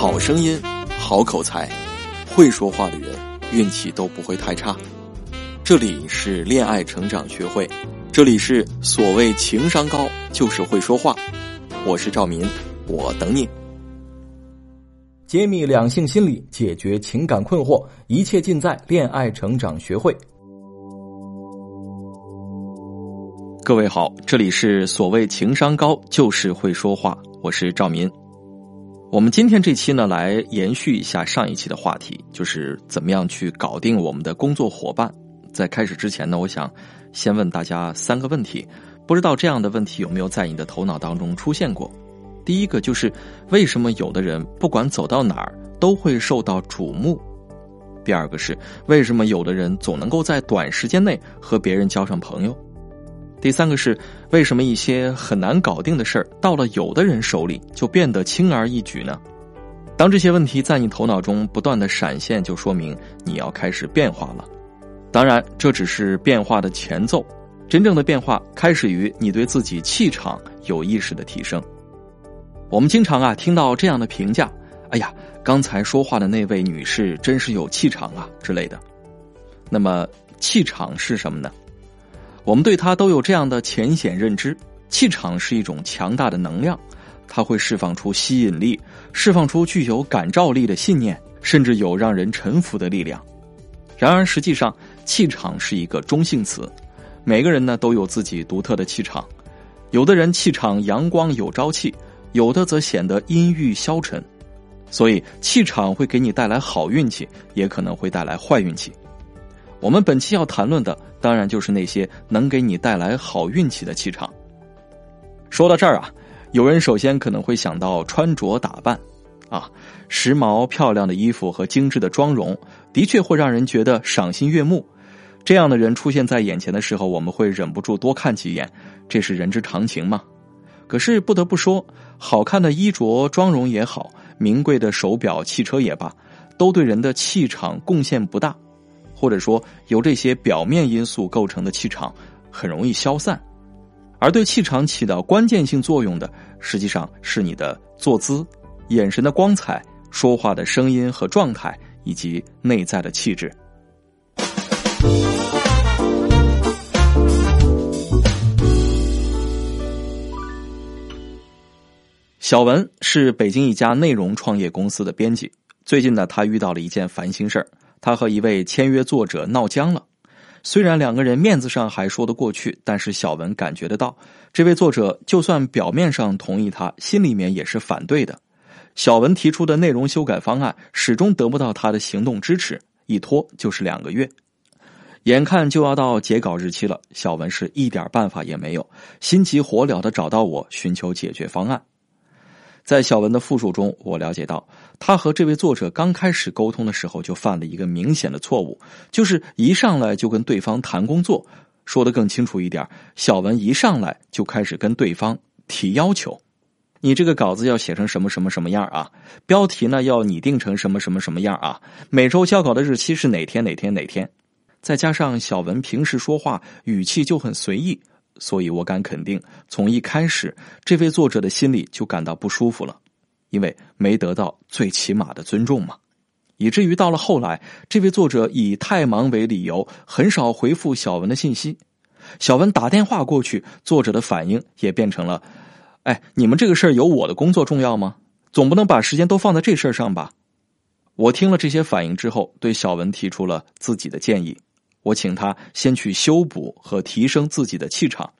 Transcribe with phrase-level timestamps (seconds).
[0.00, 0.56] 好声音，
[0.96, 1.68] 好口才，
[2.32, 3.10] 会说话的人
[3.52, 4.76] 运气都不会太差。
[5.64, 7.68] 这里是恋爱成长学会，
[8.12, 11.16] 这里是所谓情商高就是会说话。
[11.84, 12.46] 我是赵民，
[12.86, 13.48] 我等你。
[15.26, 20.16] 揭秘两性心理，解决情感困惑，一切尽在恋爱成长学会。
[23.64, 28.08] 各位好，这里是所谓情商高就是会说话，我是赵民。
[29.10, 35.10] 我们今天这期呢，来延续一下上一期的话题，就是怎么样去搞定我们的工作伙伴。
[35.50, 36.70] 在开始之前呢，我想
[37.10, 38.68] 先问大家三个问题，
[39.06, 41.90] 不知道这样的问题有没有在你的头脑当中出现过？
[42.44, 43.10] 第一个就是
[43.48, 47.18] 为什么有的人不管走到哪儿都会受到瞩目？
[48.04, 48.56] 第二个是
[48.88, 52.54] 为什么有的人总能够在短时间内和别人交上朋友？
[53.40, 53.96] 第三个是
[54.30, 59.18] 为什么一些很难搞定的事儿，到了有的人手里就变得轻而易举呢？
[59.96, 64.44] 当这些问题在你头脑中不断的闪现，就说明你要开始变化了。
[65.10, 67.24] 当然，这只是变化的前奏，
[67.68, 71.62] 真正的变化开始于你对自己气场有意识的提升。
[72.70, 74.50] 我们经常啊听到这样的评价
[74.90, 78.78] ：“哎呀，刚才说话的那位女士真是有气场啊”之类的。
[79.70, 80.06] 那么，
[80.38, 81.50] 气场是什么呢？
[82.48, 84.56] 我们对它都有这样的浅显认知：
[84.88, 86.80] 气场是一种强大的能量，
[87.26, 88.80] 它会释放出吸引力，
[89.12, 93.22] 释放出具有感召力的信念，甚至有让人臣服的力量。
[93.98, 96.66] 然而，实际上，气场是一个中性词，
[97.22, 99.22] 每个人呢都有自己独特的气场。
[99.90, 101.94] 有的人气场阳光有朝气，
[102.32, 104.24] 有的则显得阴郁消沉。
[104.90, 108.90] 所以，气场会给你带来好运气，也可能会带来坏运气。
[109.80, 114.28] 我们本期要谈论的，当然就是那些能给你带来好运气的气场。
[115.50, 116.10] 说到这儿啊，
[116.52, 118.98] 有人首先可能会想到穿着打扮，
[119.48, 119.70] 啊，
[120.08, 122.56] 时髦漂亮的衣服和精致的妆容，
[122.92, 124.84] 的确会让人觉得赏心悦目。
[125.44, 128.68] 这样的人出现在眼前的时候，我们会忍不住多看几眼，
[129.08, 130.20] 这是人之常情嘛。
[130.86, 131.84] 可是不得不说，
[132.18, 136.12] 好看的衣着、妆容也好，名贵的手表、汽车也罢，
[136.58, 138.54] 都对人的气场贡献不大。
[139.18, 142.14] 或者说，由这些表面因素构成的气场
[142.52, 143.42] 很容易消散，
[144.20, 148.46] 而对气场起到关键性作用的，实际上是你的坐姿、
[148.90, 153.52] 眼神的光彩、说话的声音和状态，以及内在的气质。
[162.38, 165.50] 小文是北京一家内容创业公司的编辑，
[165.84, 167.66] 最近呢，他遇到了一件烦心事儿。
[168.00, 170.04] 他和一位签约作者闹僵了，
[170.62, 174.16] 虽然两个人面子上还说得过去，但是小文感觉得到，
[174.52, 178.38] 这位作者就算表面上同意他，心里面也是反对的。
[178.94, 184.28] 小文提出的内容修改方案始终得不到他的行动支持，一拖就是两个月。
[185.24, 188.88] 眼看就要到截稿日期了，小文是一点办法也没有，
[189.20, 191.82] 心急火燎的找到我寻求解决方案。
[192.88, 194.66] 在小文的复述中，我了解到，
[194.98, 201.44] 他和这位作者刚开始沟通的时候就犯了一个明显的错误，就是一上来就跟对方谈工作。
[201.84, 206.40] 说的更清楚一点，小文一上来就开始跟对方提要求
[207.02, 209.10] ：“你这个稿子要写成什么什么什么样啊？
[209.44, 211.78] 标题呢要拟定成什么什么什么样啊？
[212.08, 214.26] 每周交稿的日期是哪天哪天哪天？”
[214.80, 218.00] 再加上小文平时说话语气就很随意。
[218.38, 222.96] 所以我敢肯定，从一开始，这位作者的心里就感到不舒服了，
[223.50, 225.96] 因为没得到最起码的尊重嘛，
[226.56, 231.78] 以至于到了后来，这位作者以太忙为理由，很少回复小文的信息。
[232.38, 235.42] 小文打电话过去，作者的反应也变成了
[236.04, 238.16] ：“哎，你们这个事儿有我的工作重要吗？
[238.52, 240.30] 总不能把时间都放在这事儿上吧？”
[241.16, 244.56] 我听了这些反应之后，对小文提出了自己的建议。
[245.08, 248.32] 我请他先去修补和提升自己的气场。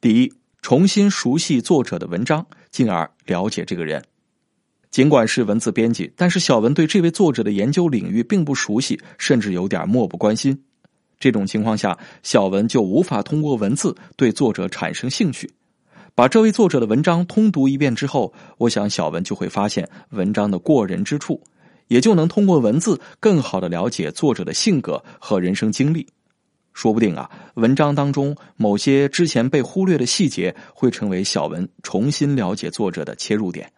[0.00, 4.04] 第一，重新熟悉作者的文章，进而了解这个人。
[4.90, 10.64] 尽管是文字编辑，但是小文对这位作者的研究领域并不熟悉，甚至有点漠不关心。
[11.18, 15.50] 这种情况下，小文就无法通过文字对作者产生兴趣。
[16.14, 21.42] 把这位作者的文章通读一遍之后，我想小文就会发现文章的过人之处，
[21.88, 26.06] 也就能通过文字更好的了解作者的性格和人生经历。
[26.74, 33.70] 说不定啊，文章当中某些之前被忽略的细节，会成为小文重新了解作者的切入点。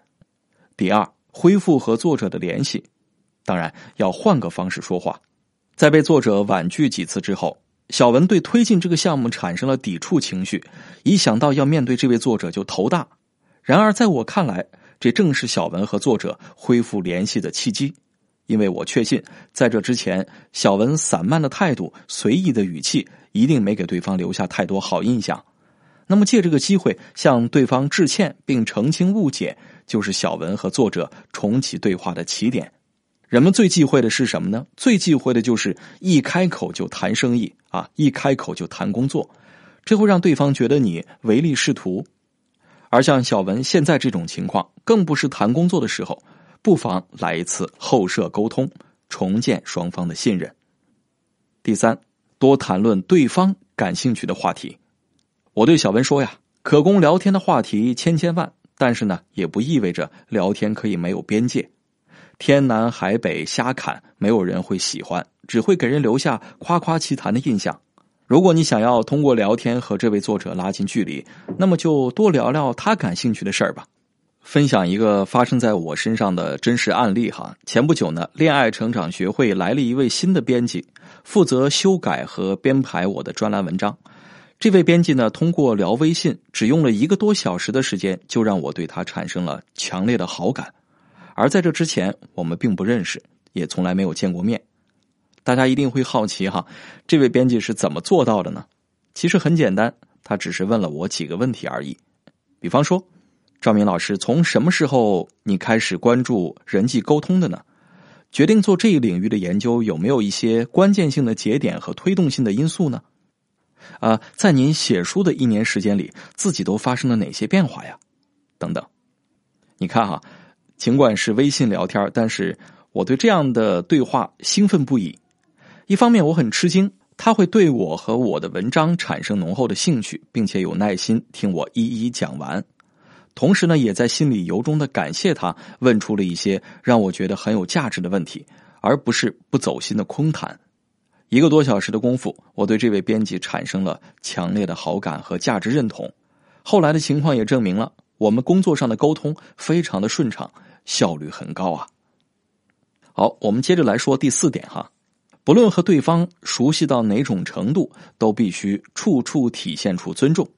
[0.76, 2.84] 第二，恢复和作者的联系，
[3.44, 5.20] 当然要换个方式说话。
[5.76, 7.56] 在被作者婉拒几次之后，
[7.90, 10.64] 小文对推进这个项目产生了抵触情绪，
[11.02, 13.06] 一想到要面对这位作者就头大。
[13.62, 14.66] 然而在我看来，
[14.98, 17.94] 这正是小文和作者恢复联系的契机，
[18.46, 19.22] 因为我确信
[19.52, 25.44] 在这之前，小文散漫的态度、随意的语气，一定没给对方留下太多好印象。
[26.06, 32.72] 那么借这个机会向对方致歉并澄清误解，就是小文和作者重启对话的起点。
[33.26, 34.66] 人们最忌讳的是什么呢？
[34.76, 39.28] 最忌讳的就是一开口就谈生意啊，一开口就谈工作，
[39.84, 42.06] 这会让对方觉得你唯利是图。
[42.88, 46.22] 而像小文现在这种情况，更不是谈工作的时候，
[46.62, 48.70] 不妨来一次后设沟通，
[49.08, 50.54] 重建双方的信任。
[51.64, 51.98] 第三，
[52.38, 54.78] 多谈论对方感兴趣的话题。
[55.52, 61.70] 我对小文说呀，可供聊天的话题千千万，但是呢，也不意味着聊天可以没有边界。
[62.38, 67.78] 天南海北瞎侃，没有人会喜欢，只会给人留下夸夸其谈的印象。
[68.26, 71.24] 如果你想要通过聊天和这位作者拉近距离，
[71.58, 73.84] 那么就多聊聊他感兴趣的事儿吧。
[74.40, 77.56] 分享一个发生在我身上的真实案例哈。
[77.64, 80.86] 前不久呢，恋爱成长学会来了一位新的编辑，
[81.22, 83.96] 负责修改和编排我的专栏文章。
[84.58, 90.72] 这位编辑呢，通过聊微信，只用了一个多小时的时间，就让我对他产生了强烈的好感。
[91.34, 94.60] 而在这之前，我们并不认识，也从来没有见过面。
[95.44, 96.66] 大家一定会好奇哈，
[97.06, 98.64] 这位编辑是怎么做到的呢？
[99.14, 99.94] 其实很简单，
[100.24, 101.96] 他只是问了我几个问题而已。
[102.58, 103.06] 比方说，
[103.60, 107.60] 赵明老师，从什么时候你开始关注人际沟通的呢？
[108.32, 113.02] 决定做这一领域的研究，有没有一些关键性的节点和推动性的因素呢？
[114.00, 117.98] 啊，在您写书的一年时间里，自己都发生了哪些变化呀？
[118.58, 118.84] 等等，
[119.78, 120.20] 你看哈。
[120.76, 122.58] 尽管是微信聊天，但是
[122.90, 125.16] 我对这样的对话兴奋不已。
[125.86, 132.64] 一方面我很吃惊，他会对我和我的文章产生浓厚的兴趣，并且有耐心听我一一讲完。
[133.34, 138.46] 同时呢，也在心里由衷的感谢他问出了一些让我觉得很有价值的问题，
[138.80, 140.58] 而不是不走心的空谈。
[141.28, 146.10] 一个多小时的功夫，我对这位编辑产生了强烈的好感和价值认同。
[146.62, 147.92] 后来的情况也证明了。
[148.16, 150.48] 我们工作上的沟通非常的顺畅，
[150.84, 151.86] 效率很高啊。
[153.12, 154.88] 好，我们接着来说第四点哈，
[155.44, 160.48] 不论和对方熟悉到哪种程度，都必须处处体现出尊重。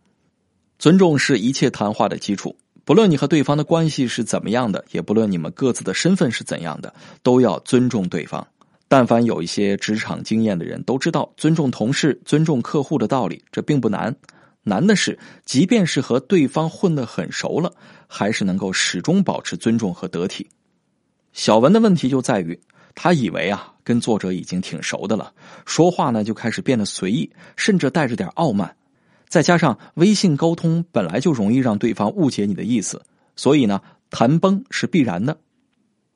[0.79, 2.56] 尊重是一切谈话的基础。
[2.85, 6.94] 不论你和对方的关系是怎么样的，也不论你们各自的身份是怎样的，
[7.25, 8.47] 都要尊重对方。
[8.87, 14.15] 但凡有一些职场经验的人都知道，尊重同事、尊重客户的道理，这并不难。
[14.62, 17.73] 难的是，即便是和对方混得很熟了，
[18.06, 20.47] 还是能够始终保持尊重和得体。
[21.33, 22.61] 小文的问题就在于，
[22.94, 25.33] 他以为啊，跟作者已经挺熟的了，
[25.65, 28.75] 说话呢就开始变得随意，甚至带着点傲慢。
[29.29, 33.00] 再加上微信沟通本来就容易让对方误解你的意思，
[33.37, 33.81] 所以呢，
[34.11, 35.38] 谈崩是必然的。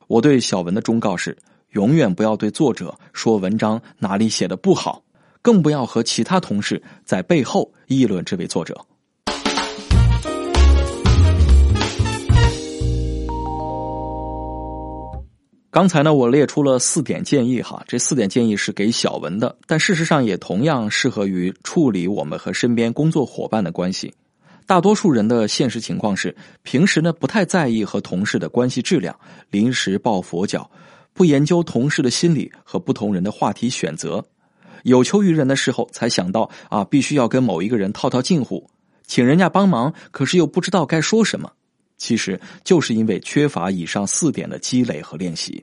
[0.09, 1.39] 我对小文的忠告是：
[1.71, 5.05] 永远不要对作者说文章哪里写的不好。
[5.43, 8.85] 更不要和其他同事在背后议论这位作者。
[15.73, 24.13] 刚才呢，我列出了四点建议哈，这四点建议是给小文的，但事实上也同样适合于处理我们和身边工作伙伴的关系。
[24.67, 26.35] 大多数人的现实情况是，
[26.65, 29.15] 平时呢不太在意和同事的关系质量，
[29.51, 30.69] 临时抱佛脚，
[31.15, 34.25] 不研究同事的心理和不同人的话题选择。
[34.83, 38.69] 有求于人的时候，才想到啊，必须要跟某一个人套套近乎，
[39.07, 41.53] 请人家帮忙，可是又不知道该说什么。
[42.01, 45.63] 其实就是因为缺乏以上四点的积累和练习。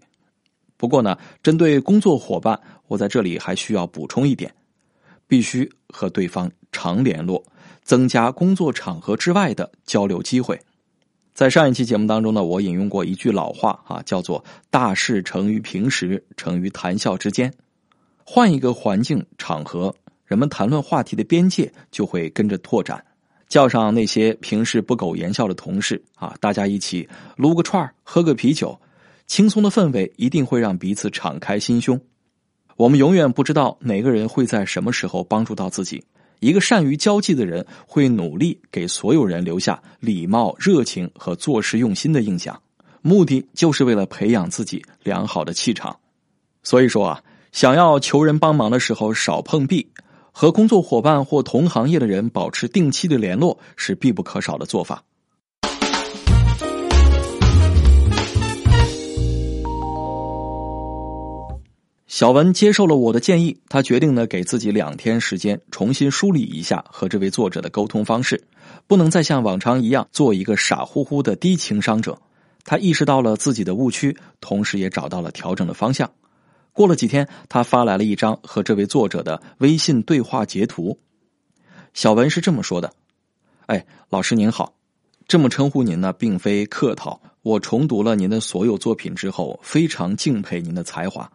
[0.78, 4.54] 不过呢，针对工作伙伴，我在这里还需要补充一点：
[5.28, 7.44] 必须和对方常联络，
[7.84, 10.62] 增加工作场合之外的交流机会。
[11.34, 17.52] 在上一期节目当中呢，我引用过一句老话啊，叫做“大事成于平时，成于谈笑之间”。
[18.24, 23.04] 换一个环境场合，人们谈论话题的边界就会跟着拓展。
[23.48, 28.80] 叫上那些平时不苟言笑的同事啊，大家一起撸个串喝个啤酒，
[29.26, 32.00] 轻松的氛围一定会让彼此敞开心胸。
[32.76, 36.04] 我们永远不知道哪个人会在什么时候帮助到自己。
[36.40, 42.62] 一个善于交际的人会努力给所有人留下礼貌、热情和做事用心的印象，
[43.02, 45.98] 目的就是为了培养自己良好的气场。
[46.64, 47.24] 所以说啊。
[47.54, 49.88] 想要求人帮忙的时候少碰壁，
[50.40, 55.04] 和工作伙伴或同行业的人保持定期的联络是必不可少的做法。
[62.06, 68.44] 小文接受了我的建议，他决定呢给自己两天时间，重新梳理一下和这位作者的沟通方式，
[68.86, 72.16] 不能再像往常一样做一个傻乎乎的低情商者。
[72.64, 76.12] 他意识到了自己的误区，同时也找到了调整的方向。
[76.78, 81.00] 过了几天，他发来了一张和这位作者的微信对话截图。
[81.96, 82.94] 小文是这么说的
[83.66, 84.76] ：“哎，老师您好，
[85.28, 87.20] 这么称呼您呢，并非客套。
[87.42, 91.28] 我重读了您的所有作品之后，非常敬佩您的才华。”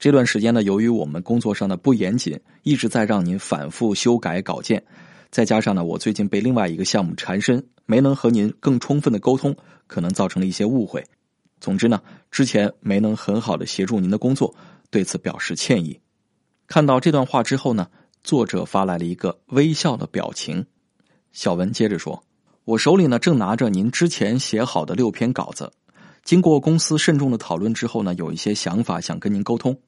[0.00, 4.82] 这段时间呢，由于我们工作上的不严谨，一直在让您反复修改稿件，
[5.30, 9.54] 再加上呢，我最近被另外一个项目缠身，没能和您更充分的沟通，
[9.86, 11.04] 可能造成了一些误会。
[11.60, 12.00] 总之呢，
[12.30, 14.54] 之前没能很好的协助您的工作，
[14.90, 16.00] 对此表示歉意。
[16.66, 17.88] 看到这段话之后呢，
[18.24, 20.64] 作者发来了一个微笑的表情。
[21.32, 22.24] 小文接着说
[22.64, 25.72] ：“我手里呢正拿着您之前写好的六篇稿子，
[26.24, 29.78] 经过公司慎重的讨论之后呢，有一些想法想跟您沟通。”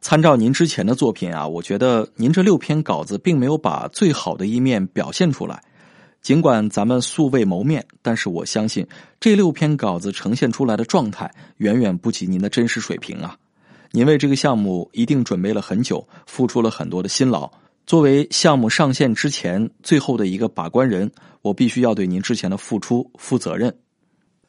[0.00, 5.62] 参照您之前的作品啊，我觉得您这六篇稿子并没有把最好的一面表现出来。
[6.20, 8.86] 尽管咱们素未谋面，但是我相信
[9.18, 13.36] 这六篇稿子呈现出来的状态远远不及您的真实水平啊！
[13.92, 17.50] 您为这个项目一定准备了很久，付出了很多的辛劳。
[17.86, 21.10] 作为项目上线之前最后的一个把关人，
[21.40, 23.74] 我必须要对您之前的付出负责任，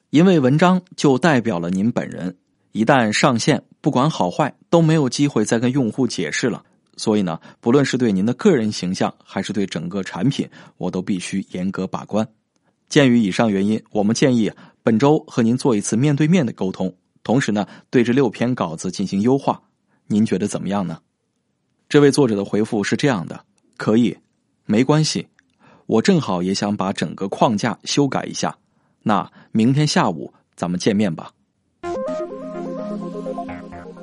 [0.10, 2.36] 因为文章就代表了您本人。
[2.74, 6.64] 一旦上线，不管好坏都没有机会再跟用户解释了。
[7.00, 12.28] 所以呢，不论是对您的个人形象，还是对整个产品，我都必须严格把关。
[12.90, 14.52] 鉴于以上原因，我们建议
[14.84, 19.62] 本周和您做一次面对面的沟通，同时呢，对这六篇稿子进行优化。
[20.08, 21.00] 您觉得怎么样呢？
[21.88, 23.46] 这位作者的回复是这样的：
[23.78, 24.18] 可以，
[24.66, 25.26] 没关系，
[25.86, 28.58] 我正好也想把整个框架修改一下。
[29.04, 31.32] 那明天下午咱们见面吧。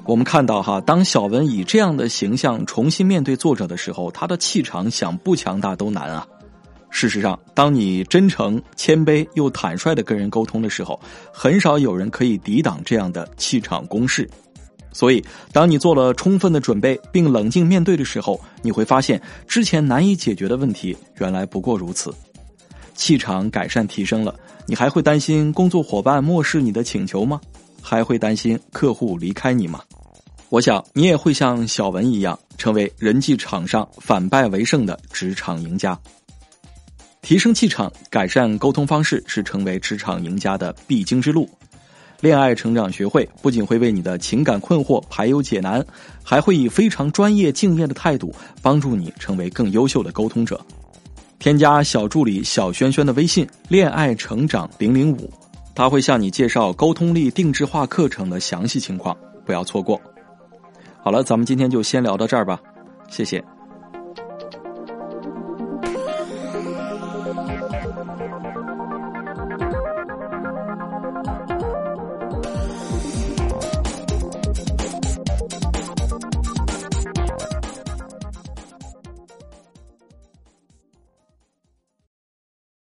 [0.06, 6.24] 我们看到哈，当小文以这样的形象重新面对作者的时候，他的气场想不强大都难啊。
[6.90, 10.98] 事实上，当你真诚、谦卑又坦率的跟人沟通的时候，
[11.32, 14.30] 很少有人可以抵挡这样的气场攻势。
[14.92, 15.22] 所以，
[15.52, 22.14] 当你做了充分的准备并冷静面对的时候，你会发现之前难以解决的问题原来不过如此。
[22.94, 24.32] 气场改善提升了，
[24.66, 27.40] 你还会担心工作伙伴漠视你的请求吗？
[27.82, 29.80] 还会担心客户离开你吗？
[30.48, 35.98] 我想你也会像小文一样，成为人际场上反败为胜的职场赢家。
[37.20, 41.48] 提升气场、改善沟通方式，是成为职场赢家的必经之路。
[42.20, 45.84] 恋爱成长学会不仅会为你的情感困惑排忧解难，
[46.22, 50.64] 还会以非常专业敬业的态度，帮助你成为更优秀的沟通者。
[51.40, 55.30] 添加小助理小轩轩的微信“恋爱成长零零五”，
[55.74, 60.00] 他会向你介绍沟通力定制化课程的详细情况，不要错过。
[61.06, 62.60] 好了，咱们今天就先聊到这儿吧，
[63.08, 63.40] 谢谢。